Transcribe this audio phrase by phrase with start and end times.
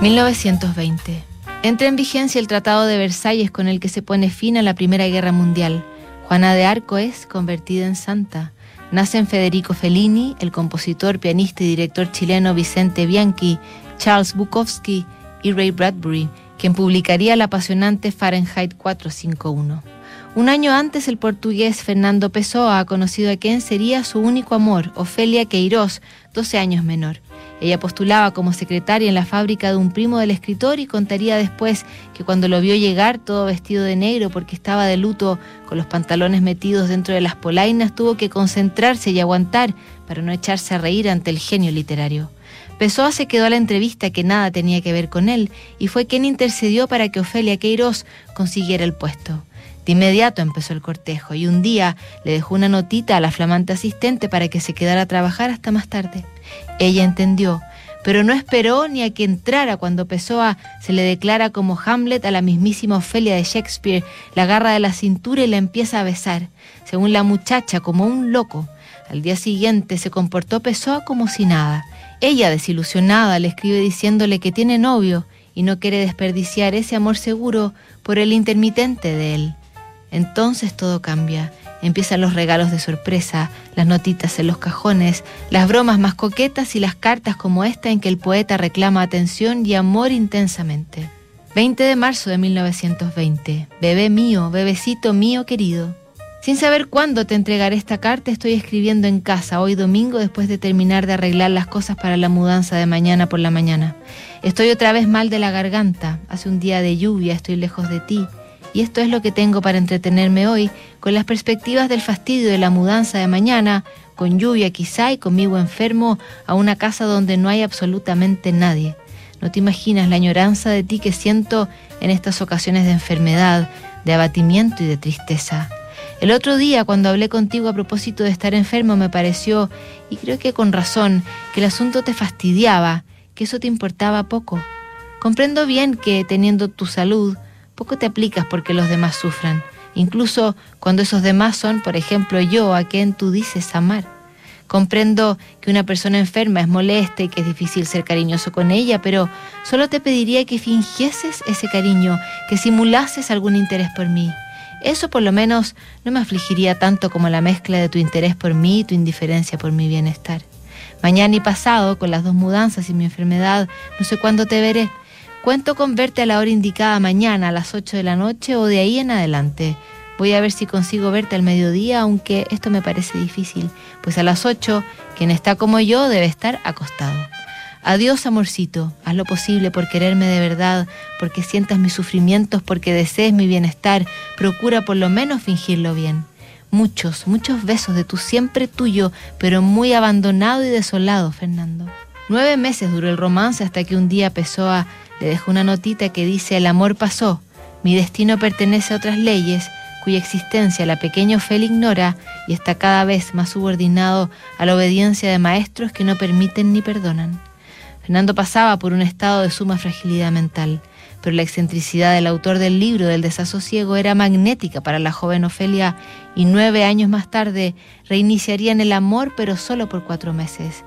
[0.00, 1.24] 1920.
[1.64, 4.74] Entra en vigencia el Tratado de Versalles con el que se pone fin a la
[4.74, 5.84] Primera Guerra Mundial.
[6.28, 8.52] Juana de Arco es convertida en santa.
[8.92, 13.58] Nacen Federico Fellini, el compositor, pianista y director chileno Vicente Bianchi,
[13.98, 15.04] Charles Bukowski
[15.42, 16.28] y Ray Bradbury,
[16.58, 19.82] quien publicaría la apasionante Fahrenheit 451.
[20.36, 24.92] Un año antes, el portugués Fernando Pessoa ha conocido a quien sería su único amor,
[24.94, 26.02] Ofelia Queiroz,
[26.34, 27.20] 12 años menor.
[27.60, 31.84] Ella postulaba como secretaria en la fábrica de un primo del escritor y contaría después
[32.14, 35.86] que cuando lo vio llegar todo vestido de negro porque estaba de luto con los
[35.86, 39.74] pantalones metidos dentro de las polainas, tuvo que concentrarse y aguantar
[40.06, 42.30] para no echarse a reír ante el genio literario.
[42.78, 46.06] Pessoa se quedó a la entrevista que nada tenía que ver con él y fue
[46.06, 49.42] quien intercedió para que Ofelia Queiroz consiguiera el puesto.
[49.84, 53.72] De inmediato empezó el cortejo y un día le dejó una notita a la flamante
[53.72, 56.26] asistente para que se quedara a trabajar hasta más tarde.
[56.78, 57.62] Ella entendió,
[58.04, 62.30] pero no esperó ni a que entrara cuando Pessoa se le declara como Hamlet a
[62.30, 66.48] la mismísima Ofelia de Shakespeare, la agarra de la cintura y la empieza a besar,
[66.84, 68.68] según la muchacha, como un loco.
[69.10, 71.84] Al día siguiente se comportó Pessoa como si nada.
[72.20, 77.72] Ella, desilusionada, le escribe diciéndole que tiene novio y no quiere desperdiciar ese amor seguro
[78.02, 79.54] por el intermitente de él.
[80.10, 81.52] Entonces todo cambia.
[81.80, 86.80] Empiezan los regalos de sorpresa, las notitas en los cajones, las bromas más coquetas y
[86.80, 91.08] las cartas como esta en que el poeta reclama atención y amor intensamente.
[91.54, 93.68] 20 de marzo de 1920.
[93.80, 95.94] Bebé mío, bebecito mío querido.
[96.48, 100.56] Sin saber cuándo te entregaré esta carta, estoy escribiendo en casa hoy domingo después de
[100.56, 103.96] terminar de arreglar las cosas para la mudanza de mañana por la mañana.
[104.42, 106.20] Estoy otra vez mal de la garganta.
[106.30, 108.26] Hace un día de lluvia, estoy lejos de ti.
[108.72, 112.56] Y esto es lo que tengo para entretenerme hoy, con las perspectivas del fastidio de
[112.56, 113.84] la mudanza de mañana,
[114.16, 118.96] con lluvia quizá y conmigo enfermo a una casa donde no hay absolutamente nadie.
[119.42, 121.68] No te imaginas la añoranza de ti que siento
[122.00, 123.68] en estas ocasiones de enfermedad,
[124.06, 125.68] de abatimiento y de tristeza.
[126.20, 129.70] El otro día, cuando hablé contigo a propósito de estar enfermo, me pareció,
[130.10, 131.22] y creo que con razón,
[131.54, 133.04] que el asunto te fastidiaba,
[133.34, 134.60] que eso te importaba poco.
[135.20, 137.36] Comprendo bien que, teniendo tu salud,
[137.74, 139.62] poco te aplicas porque los demás sufran,
[139.94, 144.04] incluso cuando esos demás son, por ejemplo, yo, a quien tú dices amar.
[144.66, 149.00] Comprendo que una persona enferma es molesta y que es difícil ser cariñoso con ella,
[149.00, 149.30] pero
[149.64, 154.30] solo te pediría que fingieses ese cariño, que simulases algún interés por mí.
[154.82, 155.74] Eso por lo menos
[156.04, 159.58] no me afligiría tanto como la mezcla de tu interés por mí y tu indiferencia
[159.58, 160.42] por mi bienestar.
[161.02, 163.68] Mañana y pasado, con las dos mudanzas y mi enfermedad,
[163.98, 164.88] no sé cuándo te veré,
[165.42, 168.66] Cuento con verte a la hora indicada mañana a las 8 de la noche o
[168.66, 169.76] de ahí en adelante.
[170.18, 173.70] Voy a ver si consigo verte al mediodía, aunque esto me parece difícil,
[174.02, 174.82] pues a las 8
[175.16, 177.14] quien está como yo debe estar acostado.
[177.82, 180.86] Adiós, amorcito, haz lo posible por quererme de verdad,
[181.18, 184.06] porque sientas mis sufrimientos, porque desees mi bienestar,
[184.36, 186.24] procura por lo menos fingirlo bien.
[186.70, 191.86] Muchos, muchos besos de tu siempre tuyo, pero muy abandonado y desolado, Fernando.
[192.28, 194.86] Nueve meses duró el romance hasta que un día Pessoa
[195.20, 197.40] le dejó una notita que dice, el amor pasó,
[197.82, 199.70] mi destino pertenece a otras leyes,
[200.04, 202.16] cuya existencia la pequeña Ofelia ignora
[202.46, 206.82] y está cada vez más subordinado a la obediencia de maestros que no permiten ni
[206.82, 207.47] perdonan.
[208.08, 210.80] Fernando pasaba por un estado de suma fragilidad mental,
[211.20, 215.94] pero la excentricidad del autor del libro del desasosiego era magnética para la joven Ofelia
[216.34, 217.74] y nueve años más tarde
[218.08, 220.84] reiniciarían el amor, pero solo por cuatro meses.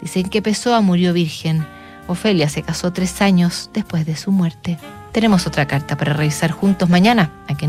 [0.00, 1.66] Dicen que Pessoa murió virgen,
[2.06, 4.78] Ofelia se casó tres años después de su muerte.
[5.12, 7.60] Tenemos otra carta para revisar juntos mañana, aquí